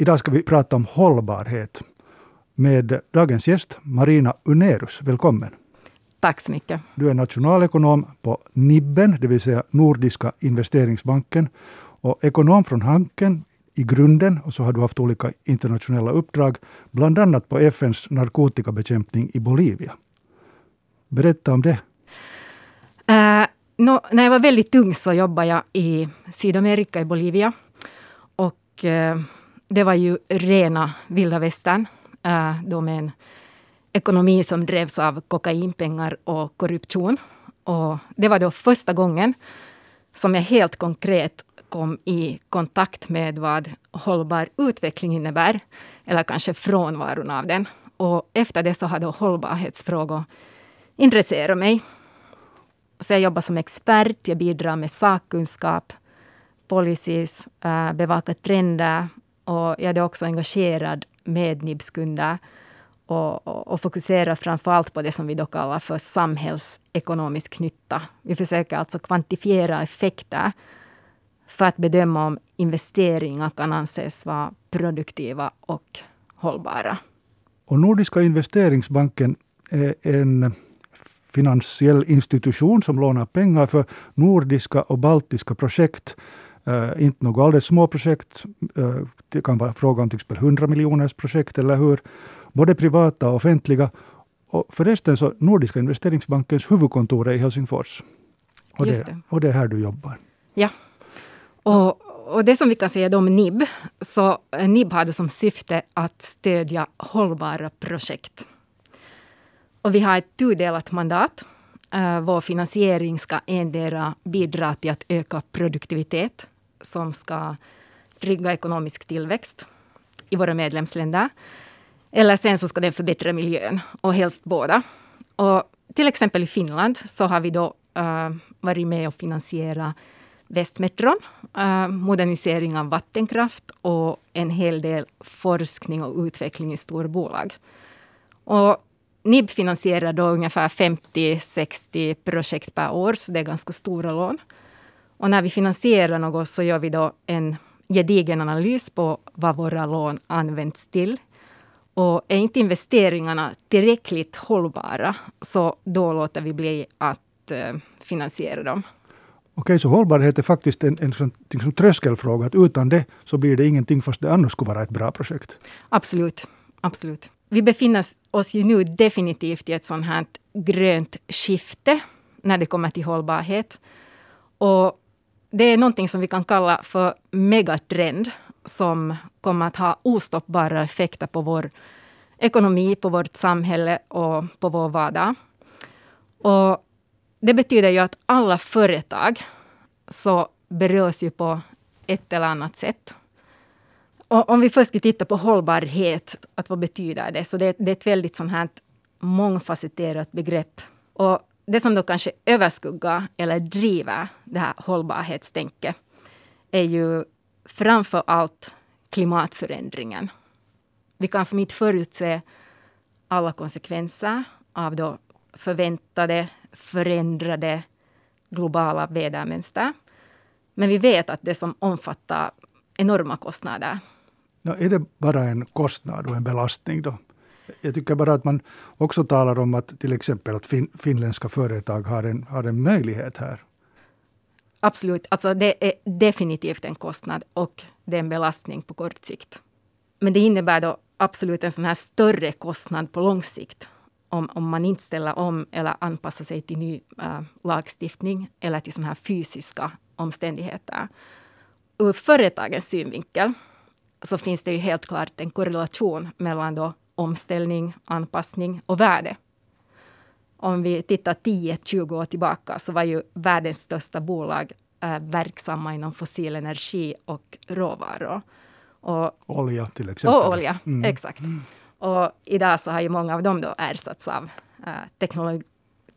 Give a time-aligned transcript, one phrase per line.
[0.00, 1.82] Idag ska vi prata om hållbarhet
[2.54, 5.02] med dagens gäst Marina Unerus.
[5.02, 5.50] Välkommen!
[6.20, 6.80] Tack så mycket.
[6.94, 11.48] Du är nationalekonom på NIBBen, det vill säga Nordiska investeringsbanken,
[12.00, 13.44] och ekonom från Hanken
[13.74, 16.56] i grunden och så har du haft olika internationella uppdrag,
[16.90, 19.92] bland annat på FNs narkotikabekämpning i Bolivia.
[21.08, 21.78] Berätta om det.
[23.10, 23.46] Uh,
[23.76, 27.52] no, när jag var väldigt ung så jobbade jag i Sydamerika, i Bolivia.
[28.36, 29.22] Och uh,
[29.70, 31.86] det var ju rena vilda västern.
[32.22, 33.12] Eh, då med en
[33.92, 37.16] ekonomi som drevs av kokainpengar och korruption.
[37.64, 39.34] Och det var då första gången
[40.14, 45.60] som jag helt konkret kom i kontakt med vad hållbar utveckling innebär,
[46.04, 47.68] eller kanske frånvaron av den.
[47.96, 50.24] Och efter det så har då hållbarhetsfrågor
[50.96, 51.82] intresserat mig.
[53.00, 55.92] Så jag jobbar som expert, jag bidrar med sakkunskap,
[56.68, 59.08] policies, eh, bevakar trender
[59.44, 62.38] och jag är också engagerad med NIBS-kunder
[63.06, 68.02] och, och, och fokuserar framför allt på det som vi då kallar för samhällsekonomisk nytta.
[68.22, 70.52] Vi försöker alltså kvantifiera effekter
[71.46, 75.98] för att bedöma om investeringar kan anses vara produktiva och
[76.34, 76.98] hållbara.
[77.64, 79.36] Och Nordiska investeringsbanken
[79.70, 80.52] är en
[81.32, 86.16] finansiell institution som lånar pengar för nordiska och baltiska projekt.
[86.68, 88.44] Uh, inte några alldeles små projekt.
[88.78, 92.00] Uh, det kan vara fråga om till exempel 100 miljoners projekt, eller hur?
[92.52, 93.90] Både privata och offentliga.
[94.46, 98.02] Och förresten så Nordiska investeringsbankens huvudkontor är i Helsingfors.
[98.78, 99.20] Och det, det.
[99.28, 100.18] och det är här du jobbar.
[100.54, 100.68] Ja,
[101.62, 103.62] och, och det som vi kan säga om NIB,
[104.00, 108.48] så NIB hade som syfte att stödja hållbara projekt.
[109.82, 111.44] Och vi har ett tudelat mandat.
[111.94, 116.48] Uh, vår finansiering ska endera bidra till att öka produktivitet,
[116.80, 117.56] som ska
[118.20, 119.64] trygga ekonomisk tillväxt
[120.30, 121.28] i våra medlemsländer.
[122.12, 124.82] Eller sen så ska den förbättra miljön, och helst båda.
[125.36, 125.62] Och
[125.94, 129.96] till exempel i Finland så har vi då uh, varit med och finansierat
[130.46, 131.18] Västmetron,
[131.58, 137.54] uh, modernisering av vattenkraft och en hel del forskning och utveckling i storbolag.
[138.44, 138.84] Och
[139.22, 144.38] NIB finansierar då ungefär 50-60 projekt per år, så det är ganska stora lån.
[145.16, 147.56] Och när vi finansierar något så gör vi då en
[147.94, 151.20] gedigen analys på vad våra lån används till.
[151.94, 158.82] Och är inte investeringarna tillräckligt hållbara, så då låter vi bli att uh, finansiera dem.
[159.54, 162.46] Okej, så hållbarhet är faktiskt en, en sån, liksom tröskelfråga.
[162.46, 165.58] Att utan det så blir det ingenting fast det annars skulle vara ett bra projekt.
[165.88, 166.46] Absolut.
[166.80, 167.30] Absolut.
[167.48, 172.00] Vi befinner oss ju nu definitivt i ett sånt här grönt skifte
[172.42, 173.80] när det kommer till hållbarhet.
[174.58, 175.00] Och
[175.50, 178.30] det är någonting som vi kan kalla för megatrend
[178.64, 181.70] som kommer att ha ostoppbara effekter på vår
[182.38, 185.34] ekonomi, på vårt samhälle och på vår vardag.
[186.38, 186.84] Och
[187.40, 189.42] det betyder ju att alla företag
[190.08, 191.60] så berörs ju på
[192.06, 193.14] ett eller annat sätt.
[194.28, 197.44] Och om vi först ska titta på hållbarhet, att vad betyder det?
[197.44, 198.68] Så det, det är ett väldigt sånt här
[199.18, 200.80] mångfacetterat begrepp.
[201.12, 201.38] Och
[201.70, 205.96] det som då kanske överskuggar eller driver det här hållbarhetstänket
[206.70, 207.24] är ju
[207.64, 208.74] framför allt
[209.10, 210.30] klimatförändringen.
[211.18, 212.40] Vi kan som inte förutse
[213.28, 215.18] alla konsekvenser av då
[215.52, 217.82] förväntade förändrade
[218.50, 219.92] globala vädermönster.
[220.74, 222.50] Men vi vet att det som omfattar
[222.96, 223.98] enorma kostnader.
[224.62, 227.18] Ja, är det bara en kostnad och en belastning då?
[227.80, 228.60] Jag tycker bara att man
[228.96, 233.36] också talar om att till exempel att fin finländska företag har en, har en möjlighet
[233.36, 233.64] här.
[234.80, 239.62] Absolut, alltså det är definitivt en kostnad och det är en belastning på kort sikt.
[240.20, 243.88] Men det innebär då absolut en sån här större kostnad på lång sikt
[244.28, 248.92] om, om man inte ställer om eller anpassar sig till ny äh, lagstiftning eller till
[248.92, 251.08] såna här fysiska omständigheter.
[251.98, 253.52] Ur företagens synvinkel
[254.22, 259.36] så finns det ju helt klart en korrelation mellan då omställning, anpassning och värde.
[260.56, 266.12] Om vi tittar 10-20 år tillbaka så var ju världens största bolag äh, verksamma inom
[266.12, 268.42] fossil energi och råvaror.
[269.00, 270.40] Och, olja till exempel.
[270.40, 271.04] Och olja, mm.
[271.04, 271.40] exakt.
[271.40, 271.62] Mm.
[271.98, 274.48] Och idag så har ju många av dem då ersatts av
[274.86, 275.62] äh, teknologi,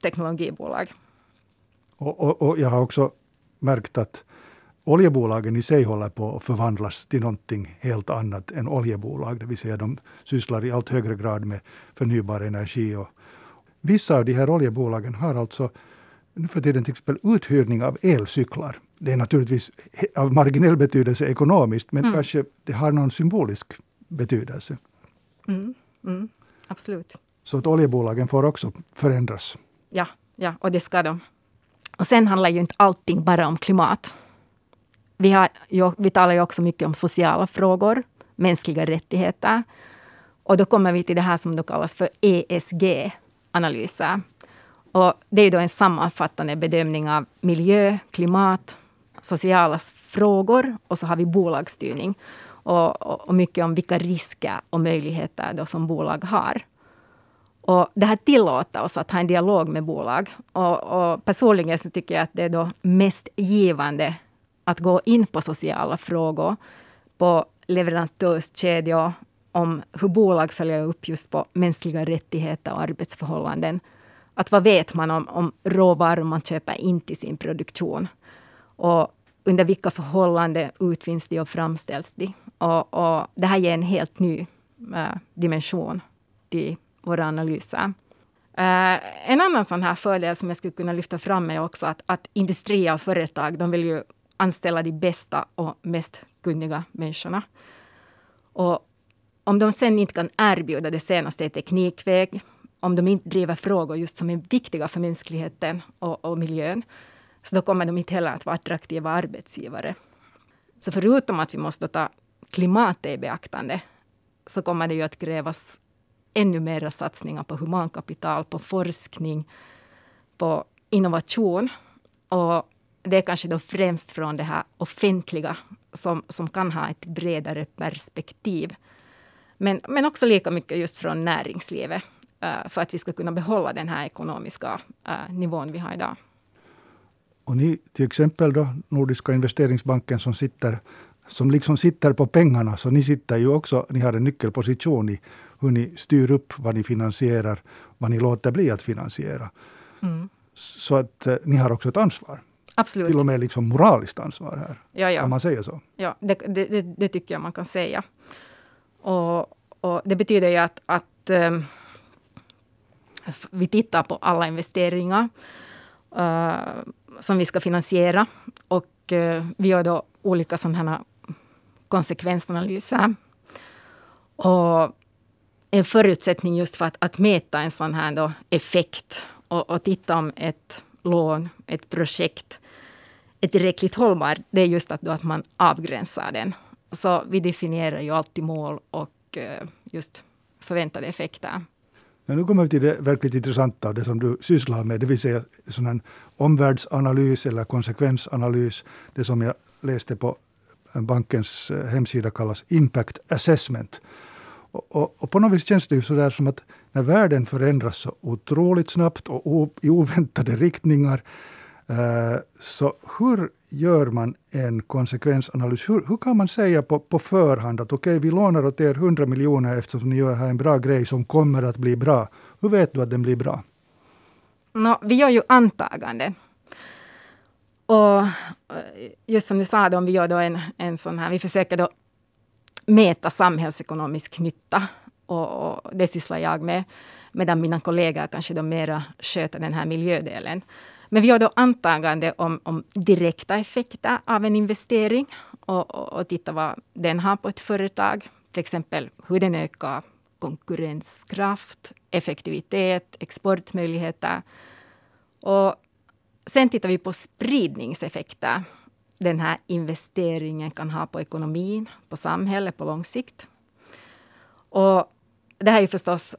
[0.01, 0.93] teknologibolag.
[1.97, 3.11] Och, och, och, jag har också
[3.59, 4.23] märkt att
[4.83, 9.39] oljebolagen i sig håller på att förvandlas till någonting helt annat än oljebolag.
[9.39, 11.59] Det vill säga de sysslar i allt högre grad med
[11.95, 12.95] förnybar energi.
[12.95, 13.07] Och
[13.81, 15.69] vissa av de här oljebolagen har alltså
[16.33, 18.79] nu för tiden till exempel uthyrning av elcyklar.
[18.99, 19.71] det är naturligtvis
[20.15, 22.13] av marginell betydelse ekonomiskt, men Mm.
[22.13, 23.73] kanske det har någon symbolisk
[24.07, 24.77] betydelse.
[25.47, 26.29] Mm, mm,
[26.67, 27.15] absolut.
[27.43, 29.57] Så att oljebolagen får också förändras.
[29.89, 31.19] Ja, ja, och det ska de.
[31.97, 34.13] Och sen handlar ju inte allting bara om klimat.
[35.17, 35.49] Vi, har,
[36.01, 38.03] vi talar ju också mycket om sociala frågor,
[38.35, 39.63] mänskliga rättigheter.
[40.43, 44.21] Och då kommer vi till det här som då kallas för ESG-analyser.
[44.91, 48.77] Och det är då en sammanfattande bedömning av miljö, klimat,
[49.21, 52.15] sociala frågor och så har vi bolagsstyrning.
[52.45, 56.65] Och, och, och mycket om vilka risker och möjligheter då som bolag har.
[57.61, 60.35] Och det här tillåter oss att ha en dialog med bolag.
[60.51, 64.15] Och, och personligen så tycker jag att det är då mest givande
[64.63, 66.55] att gå in på sociala frågor,
[67.17, 69.13] på leverantörskedjor,
[69.51, 73.79] om hur bolag följer upp just på mänskliga rättigheter och arbetsförhållanden.
[74.33, 78.07] Att vad vet man om, om råvaror man köper in till sin produktion?
[78.75, 79.07] Och
[79.43, 82.33] under vilka förhållanden utvinns de och framställs de?
[82.57, 84.45] Och, och det här ger en helt ny
[84.95, 86.01] äh, dimension
[86.49, 87.93] till våra analyser.
[88.57, 88.99] Uh,
[89.31, 92.27] en annan sån här fördel som jag skulle kunna lyfta fram är också att, att
[92.33, 94.03] industri och företag, de vill ju
[94.43, 97.43] anställa de bästa och mest kunniga människorna.
[98.53, 98.89] Och
[99.43, 102.41] om de sen inte kan erbjuda det senaste i teknikväg,
[102.79, 106.83] om de inte driver frågor just som är viktiga för mänskligheten och, och miljön,
[107.43, 109.95] så då kommer de inte heller att vara attraktiva arbetsgivare.
[110.79, 112.09] Så förutom att vi måste ta
[112.51, 113.81] klimatet i beaktande,
[114.47, 115.79] så kommer det ju att krävas
[116.33, 119.47] ännu mera satsningar på humankapital, på forskning,
[120.37, 121.69] på innovation.
[122.29, 122.69] Och
[123.03, 125.57] det är kanske då främst från det här offentliga
[125.93, 128.75] som, som kan ha ett bredare perspektiv.
[129.57, 132.03] Men, men också lika mycket just från näringslivet
[132.43, 136.15] uh, för att vi ska kunna behålla den här ekonomiska uh, nivån vi har idag.
[137.43, 140.79] Och ni, till exempel då Nordiska investeringsbanken som sitter
[141.27, 145.19] som liksom sitter på pengarna, så ni sitter ju också, ni har en nyckelposition i
[145.59, 147.61] hur ni styr upp vad ni finansierar,
[147.97, 149.49] vad ni låter bli att finansiera.
[150.01, 150.29] Mm.
[150.53, 152.41] Så att eh, ni har också ett ansvar.
[152.75, 153.07] Absolut.
[153.07, 155.23] Till och med liksom moraliskt ansvar här, ja, ja.
[155.23, 155.79] om man säger så.
[155.95, 158.03] Ja, det, det, det, tycker jag man kan säga.
[159.01, 159.39] Och,
[159.79, 161.65] och det betyder ju att, att um,
[163.51, 165.29] vi tittar på alla investeringar
[166.17, 166.55] uh,
[167.19, 168.25] som vi ska finansiera.
[168.67, 170.99] Och uh, vi gör då olika sådana här
[171.87, 173.15] konsekvensanalyser.
[174.35, 174.95] Och
[175.71, 180.17] en förutsättning just för att, att mäta en sån här då effekt och, och titta
[180.17, 182.59] om ett lån, ett projekt
[183.41, 186.53] är tillräckligt hållbart, det är just att, då att man avgränsar den.
[186.91, 190.23] Så vi definierar ju alltid mål och eh, just
[190.59, 191.61] förväntade effekter.
[192.25, 195.19] Men nu kommer vi till det verkligt intressanta, det som du sysslar med, det vill
[195.19, 195.99] säga sån här
[196.37, 198.85] omvärldsanalys eller konsekvensanalys.
[199.13, 200.37] Det som jag läste på
[200.93, 204.01] bankens eh, hemsida kallas Impact Assessment.
[204.71, 207.97] Och, och, och på något vis känns det ju sådär som att när världen förändras
[207.97, 211.23] så otroligt snabbt och i oväntade riktningar,
[211.87, 215.89] eh, så hur gör man en konsekvensanalys?
[215.89, 218.95] Hur, hur kan man säga på, på förhand att okej, okay, vi lånar åt er
[218.95, 222.27] 100 miljoner eftersom ni gör här en bra grej som kommer att bli bra.
[222.59, 223.63] Hur vet du att den blir bra?
[224.73, 226.35] No, vi gör ju antaganden.
[227.85, 228.23] Och
[229.25, 231.77] just som du sa, då, om vi gör då en, en sån här, vi försöker
[231.77, 231.89] då
[232.85, 234.87] mäta samhällsekonomisk nytta.
[235.25, 236.83] Och, och det sysslar jag med.
[237.31, 240.61] Medan mina kollegor kanske då mera sköter den här miljödelen.
[241.09, 245.25] Men vi gör då antagande om, om direkta effekter av en investering
[245.59, 248.29] och, och, och titta vad den har på ett företag.
[248.51, 250.03] Till exempel hur den ökar
[250.39, 254.41] konkurrenskraft, effektivitet, exportmöjligheter.
[255.41, 255.75] Och
[256.45, 258.63] sen tittar vi på spridningseffekter
[259.23, 263.47] den här investeringen kan ha på ekonomin, på samhället på lång sikt.
[264.69, 265.12] Och
[265.57, 266.35] det här är ju förstås,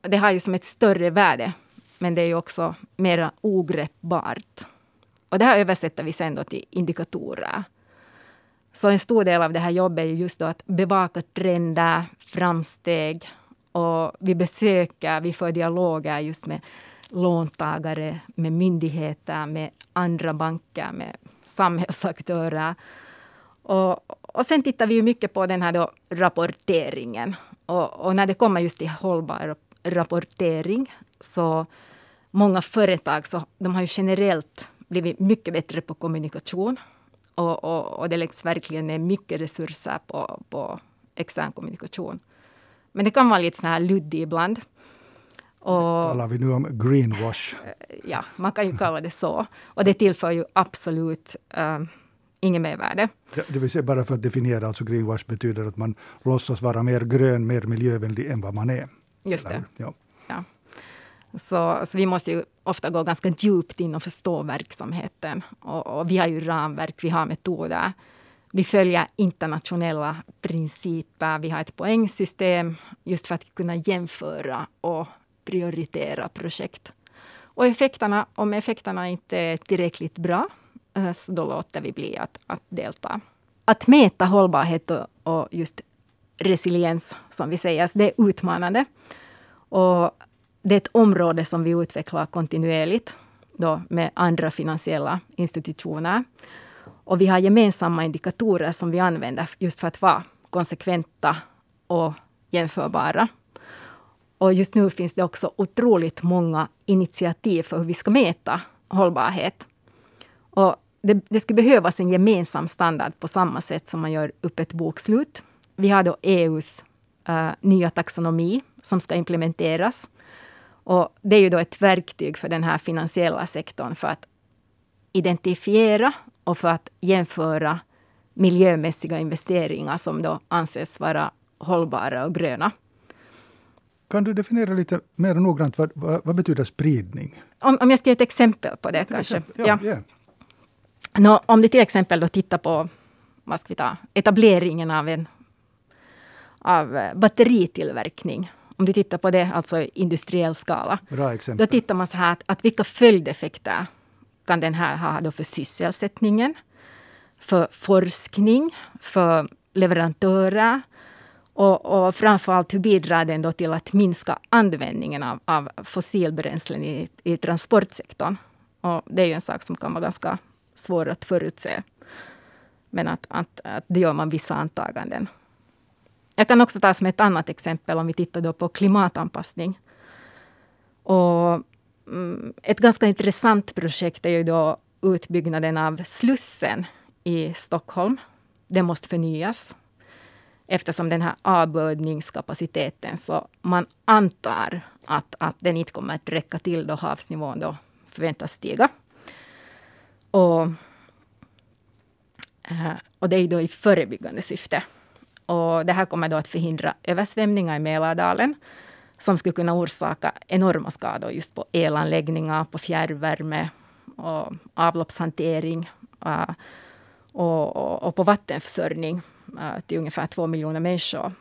[0.00, 1.52] det har ju som ett större värde
[2.00, 4.66] men det är ju också mera ogreppbart.
[5.28, 7.64] Och det här översätter vi sen då till indikatorer.
[8.72, 13.28] Så en stor del av det här jobbet är just då att bevaka trender, framsteg
[13.72, 16.60] och vi besöker, vi för dialoger just med
[17.08, 22.74] låntagare, med myndigheter, med andra banker, med samhällsaktörer.
[23.62, 27.36] Och, och sen tittar vi ju mycket på den här då rapporteringen.
[27.70, 31.66] Och, och när det kommer just till hållbar rapportering så
[32.30, 36.76] många företag så de har ju generellt blivit mycket bättre på kommunikation.
[37.34, 40.80] Och, och, och det läggs verkligen ner mycket resurser på, på
[41.14, 42.18] extern kommunikation.
[42.92, 44.60] Men det kan vara lite så här luddigt ibland.
[45.58, 47.54] Och, Talar vi nu om greenwash?
[48.04, 49.46] Ja, man kan ju kalla det så.
[49.62, 51.88] Och det tillför ju absolut um,
[52.40, 53.08] inget mervärde.
[53.34, 56.82] Ja, det vill säga bara för att definiera, alltså greenwash betyder att man låtsas vara
[56.82, 58.88] mer grön, mer miljövänlig än vad man är.
[59.24, 59.64] Just det.
[59.76, 59.94] Ja.
[60.28, 60.44] ja.
[61.32, 65.42] Så, så vi måste ju ofta gå ganska djupt in och förstå verksamheten.
[65.60, 67.92] Och, och vi har ju ramverk, vi har metoder.
[68.52, 71.38] Vi följer internationella principer.
[71.38, 75.06] Vi har ett poängsystem just för att kunna jämföra och
[75.44, 76.92] prioritera projekt.
[77.42, 80.48] Och effekterna, om effekterna inte är tillräckligt bra,
[81.14, 83.20] så då låter vi bli att, att delta.
[83.64, 85.80] Att mäta hållbarhet och, och just
[86.36, 88.84] resiliens, som vi säger, det är utmanande.
[89.52, 90.10] Och
[90.62, 93.16] det är ett område som vi utvecklar kontinuerligt
[93.52, 96.24] då med andra finansiella institutioner.
[97.04, 101.36] Och vi har gemensamma indikatorer som vi använder just för att vara konsekventa
[101.86, 102.12] och
[102.50, 103.28] jämförbara.
[104.38, 109.66] Och just nu finns det också otroligt många initiativ för hur vi ska mäta hållbarhet.
[110.50, 114.60] Och det, det skulle behövas en gemensam standard på samma sätt som man gör upp
[114.60, 115.42] ett bokslut.
[115.76, 116.84] Vi har då EUs
[117.28, 120.08] uh, nya taxonomi som ska implementeras.
[120.84, 124.26] Och det är ju då ett verktyg för den här finansiella sektorn för att
[125.12, 126.12] identifiera
[126.44, 127.80] och för att jämföra
[128.34, 132.72] miljömässiga investeringar som då anses vara hållbara och gröna.
[134.08, 137.42] Kan du definiera lite mer noggrant vad, vad, vad betyder spridning?
[137.58, 139.42] Om, om jag ska ge ett exempel på det kanske.
[139.56, 139.78] ja, ja.
[139.82, 139.98] Yeah.
[141.18, 142.88] Nå, om du till exempel då tittar på
[143.44, 145.28] vad ska vi ta, etableringen av en
[146.58, 148.52] av eh, batteritillverkning.
[148.76, 150.98] Om du tittar på det, alltså i industriell skala.
[151.08, 151.66] Bra exempel.
[151.66, 153.86] Då tittar man så här att, att vilka följdeffekter
[154.44, 156.54] kan den här ha då för sysselsättningen,
[157.38, 160.82] för forskning, för leverantörer
[161.54, 167.08] och, och framförallt hur bidrar den då till att minska användningen av, av fossilbränslen i,
[167.24, 168.36] i transportsektorn.
[168.80, 170.38] Och det är ju en sak som kan vara ganska
[170.74, 171.82] svår att förutse.
[172.90, 175.28] Men att, att, att det gör man vissa antaganden.
[176.36, 179.80] Jag kan också ta som ett annat exempel om vi tittar då på klimatanpassning.
[181.02, 181.62] Och,
[182.06, 186.86] mm, ett ganska intressant projekt är ju då utbyggnaden av Slussen
[187.24, 188.20] i Stockholm.
[188.66, 189.74] Den måste förnyas
[190.66, 196.86] eftersom den här avbördningskapaciteten, så man antar att, att den inte kommer att räcka till
[196.86, 197.76] då havsnivån då
[198.08, 198.88] förväntas stiga.
[200.30, 200.62] Och,
[202.62, 204.82] eh, och det är då i förebyggande syfte.
[205.46, 208.54] Och det här kommer då att förhindra översvämningar i Mälardalen
[209.18, 213.70] som skulle kunna orsaka enorma skador just på elanläggningar, på fjärrvärme
[214.16, 215.90] och avloppshantering
[216.24, 216.50] eh,
[217.32, 219.22] och, och, och, på vattenförsörjning
[219.60, 221.32] eh, till ungefär två miljoner människor.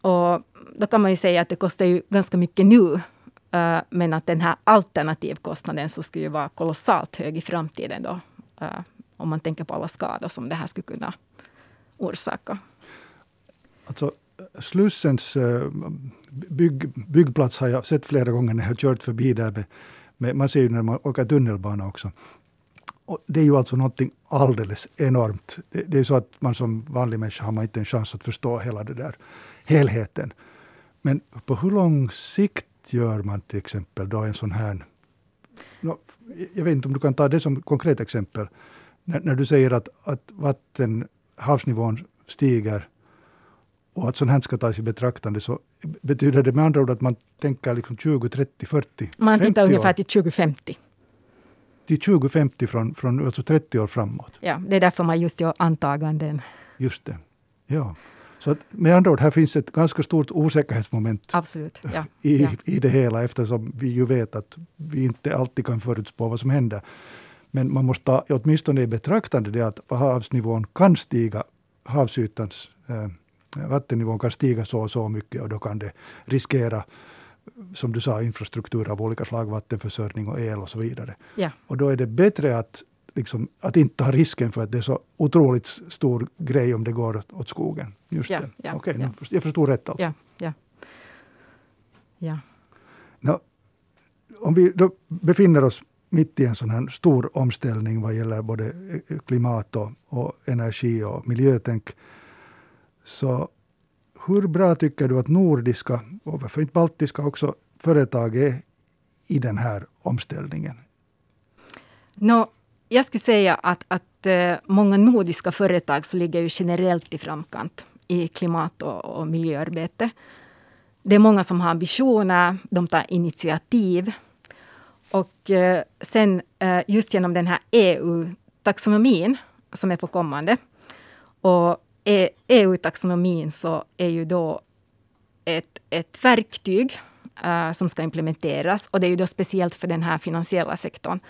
[0.00, 0.42] Och
[0.76, 3.00] då kan man ju säga att det kostar ju ganska mycket nu,
[3.54, 8.20] uh, men att den här alternativkostnaden så skulle ju vara kolossalt hög i framtiden då,
[8.60, 8.80] eh,
[9.16, 11.14] om man tänker på alla skador som det här skulle kunna
[11.98, 12.58] orsaka.
[13.86, 14.12] Alltså,
[14.58, 15.70] Slussens eh,
[16.30, 19.50] bygg, byggplats har jag sett flera gånger när jag har kört förbi där.
[19.50, 19.64] Med,
[20.16, 22.12] med, man ser ju när man åker tunnelbana också.
[23.04, 25.58] Och det är ju alltså någonting alldeles enormt.
[25.70, 28.24] Det, det är så att man som vanlig människa har man inte en chans att
[28.24, 29.16] förstå hela det där
[29.64, 30.32] helheten.
[31.02, 34.84] Men på hur lång sikt gör man till exempel då en sån här...
[35.80, 35.98] No,
[36.54, 38.48] jag vet inte om du kan ta det som konkret exempel.
[39.04, 42.88] När, när du säger att, att vatten havsnivån stiger
[43.92, 45.58] och att sånt här ska tas i betraktande så
[46.02, 49.92] betyder det med andra ord att man tänker liksom 20, 30, 40, Man tittar ungefär
[49.92, 50.78] till 2050.
[51.86, 54.32] Till 2050 från, från alltså 30 år framåt.
[54.40, 56.40] Ja, det är därför man just gör antaganden.
[56.78, 57.18] Just det.
[57.66, 57.96] Ja.
[58.44, 62.50] Så att, med andra ord, här finns ett ganska stort osäkerhetsmoment Absolut, ja, i, ja.
[62.64, 66.50] i det hela eftersom vi ju vet att vi inte alltid kan förutspå vad som
[66.50, 66.82] händer.
[67.50, 71.44] Men man måste ta åtminstone i betraktande det att havsnivån kan stiga,
[71.84, 73.08] havsytans eh,
[73.68, 75.92] vattennivån kan stiga så och så mycket och då kan det
[76.24, 76.84] riskera
[77.74, 81.14] som du sa, infrastruktur av olika slag, vattenförsörjning och el och så vidare.
[81.34, 81.50] Ja.
[81.66, 82.82] Och då är det bättre att,
[83.14, 86.92] liksom, att inte ta risken för att det är så otroligt stor grej om det
[86.92, 87.94] går åt, skogen.
[88.08, 88.50] Just ja, det.
[88.56, 89.10] Ja, Okej, ja.
[89.30, 90.02] jag förstod rätt alltså.
[90.02, 90.52] Ja, ja.
[92.18, 92.38] ja.
[93.20, 93.40] No,
[94.40, 98.72] om vi då befinner oss mitt i en sån här stor omställning vad gäller både
[99.26, 101.90] klimat och, och energi och miljötänk.
[103.04, 103.48] Så
[104.26, 108.62] hur bra tycker du att nordiska, och varför inte baltiska också, företag är
[109.26, 110.76] i den här omställningen?
[112.14, 112.46] No,
[112.94, 117.86] jag skulle säga att, att eh, många nordiska företag så ligger ju generellt i framkant
[118.08, 120.10] i klimat och, och miljöarbete.
[121.02, 124.12] det är många som har ambitioner, de tar initiativ.
[125.10, 129.36] Och eh, sen eh, just genom den här EU-taxonomin
[129.72, 130.56] som är på kommande.
[131.40, 134.60] Och e EU-taxonomin så är ju då
[135.44, 136.98] ett, ett verktyg
[137.44, 138.88] uh, som ska implementeras.
[138.90, 141.20] Och det är ju då speciellt för den här finansiella sektorn.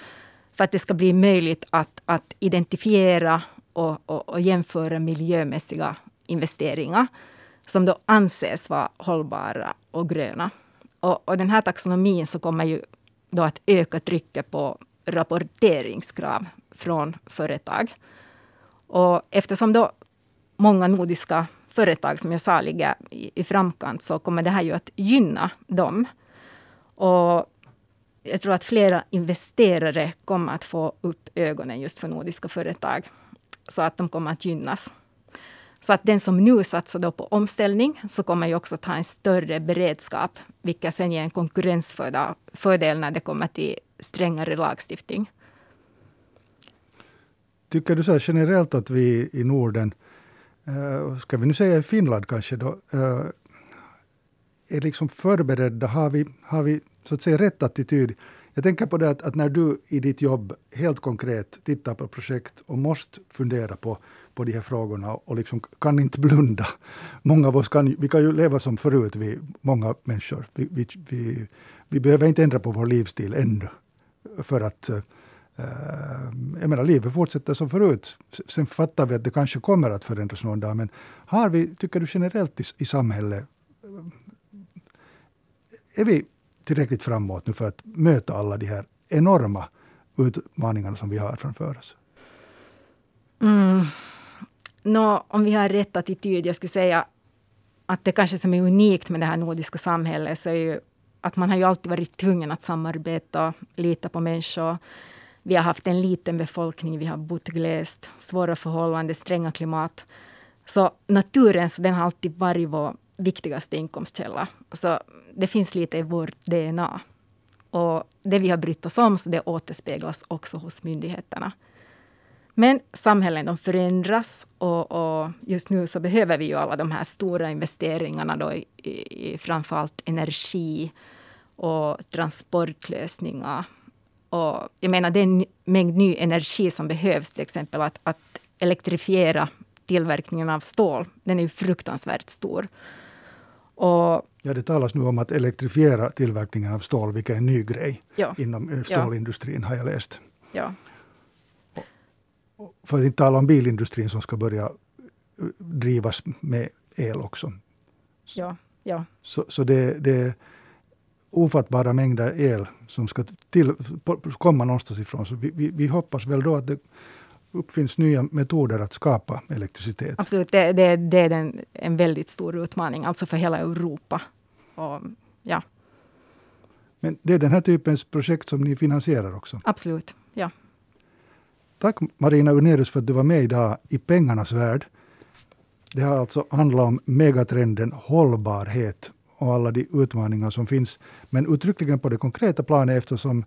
[0.54, 3.42] För att det ska bli möjligt att, att identifiera
[3.72, 5.96] och, och, och jämföra miljömässiga
[6.26, 7.06] investeringar
[7.66, 10.50] som då anses vara hållbara och gröna.
[11.00, 12.82] Och, och den här taxonomin så kommer ju
[13.30, 17.94] då att öka trycket på rapporteringskrav från företag.
[18.86, 19.92] Och eftersom då
[20.56, 24.72] många nordiska företag, som jag sa, ligger i, i framkant, så kommer det här ju
[24.72, 26.06] att gynna dem.
[26.94, 27.46] Och
[28.24, 33.10] jag tror att flera investerare kommer att få upp ögonen just för nordiska företag,
[33.68, 34.94] så att de kommer att gynnas.
[35.80, 38.94] Så att den som nu satsar då på omställning, så kommer ju också att ha
[38.94, 45.30] en större beredskap, vilket sen ger en konkurrensfördel när det kommer till strängare lagstiftning.
[47.68, 49.94] Tycker du så generellt att vi i Norden
[50.64, 53.26] eh, ska vi nu säga i Finland kanske då, eh,
[54.68, 55.86] är liksom förberedda?
[55.86, 58.14] Har vi, har vi så att säga rätt attityd?
[58.54, 62.08] Jag tänker på det att, att, när du i ditt jobb helt konkret tittar på
[62.08, 63.98] projekt och måste fundera på,
[64.34, 66.66] på de här frågorna och liksom kan inte blunda.
[67.22, 70.46] Många av oss kan, vi kan ju leva som förut, vi, många människor.
[70.54, 71.46] Vi, vi, vi,
[71.88, 73.68] vi behöver inte ändra på vår livsstil ännu
[74.42, 74.98] för att eh,
[76.60, 78.16] jag menar, livet fortsätter som förut.
[78.48, 80.76] Sen fattar vi att det kanske kommer att förändras någon dag.
[80.76, 80.88] Men
[81.26, 83.46] har vi, tycker du generellt i, i samhället,
[83.82, 84.04] eh,
[86.00, 86.24] är vi
[86.64, 89.68] tillräckligt framåt nu för att möta alla de här enorma
[90.16, 91.96] utmaningarna som vi har framför oss?
[93.42, 93.86] Mm.
[94.82, 97.06] Nå, om vi har rätt attityd, jag skulle säga
[97.86, 100.80] att det kanske som är unikt med det här nordiska samhället, så är ju
[101.20, 104.78] att man har ju alltid varit tvungen att samarbeta, lita på människor.
[105.42, 110.06] Vi har haft en liten befolkning, vi har bott glest, svåra förhållanden, stränga klimat.
[110.66, 114.48] Så naturen så den har alltid varit vår viktigaste inkomstkälla.
[114.72, 115.00] Så
[115.36, 117.00] det finns lite i vårt DNA.
[117.70, 121.52] Och det vi har brytt oss om, så det återspeglas också hos myndigheterna.
[122.54, 127.04] Men samhällen de förändras och, och, just nu så behöver vi ju alla de här
[127.04, 128.64] stora investeringarna då i,
[129.10, 130.92] i framförallt energi
[131.56, 133.64] och transportlösningar
[134.34, 138.40] och jag menar, det är en mängd ny energi som behövs, till exempel att, att
[138.58, 139.48] elektrifiera
[139.86, 141.06] tillverkningen av stål.
[141.24, 142.68] Den är ju fruktansvärt stor.
[143.74, 147.62] Och, ja, det talas nu om att elektrifiera tillverkningen av stål, vilket är en ny
[147.62, 149.68] grej ja, inom eh, stålindustrin, ja.
[149.68, 150.20] har jag läst.
[150.52, 150.74] Ja.
[152.82, 154.70] För att inte tala om bilindustrin som ska börja eh,
[155.58, 157.52] drivas med el också.
[158.24, 159.04] Ja, ja.
[159.22, 160.34] Så, så det, det
[161.30, 163.74] ofattbara mängder el som ska till,
[164.38, 165.26] komma någonstans ifrån.
[165.26, 166.78] Så vi, vi, vi, hoppas väl då att det
[167.54, 170.14] uppfinns nya metoder att skapa elektricitet.
[170.18, 174.22] Absolut, det, det, det är den, en väldigt stor utmaning, alltså för hela Europa.
[174.74, 175.00] Och,
[175.42, 175.62] ja.
[177.00, 179.60] Men det är den här typens projekt som ni finansierar också?
[179.64, 180.50] Absolut, ja.
[181.78, 184.86] Tack Marina Unerus för att du var med idag i Pengarnas värld.
[185.94, 190.98] Det har alltså handlat om megatrenden hållbarhet och alla de utmaningar som finns.
[191.30, 193.44] Men uttryckligen på det konkreta planet eftersom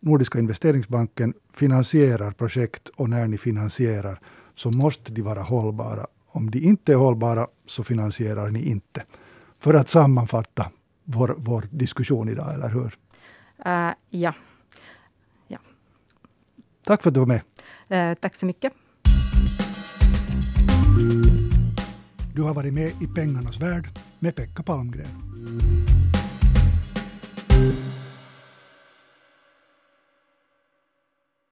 [0.00, 4.20] Nordiska investeringsbanken finansierar projekt och när ni finansierar
[4.54, 6.06] så måste de vara hållbara.
[6.26, 9.04] Om de inte är hållbara så finansierar ni inte.
[9.58, 10.70] För att sammanfatta
[11.04, 12.96] vår, vår diskussion idag, eller hur?
[13.66, 14.34] Uh, ja.
[15.48, 15.58] ja.
[16.84, 17.40] Tack för att du var med.
[18.10, 18.72] Uh, tack så mycket.
[22.34, 25.06] Du har varit med i Pengarnas värld med Pekka Palmgren.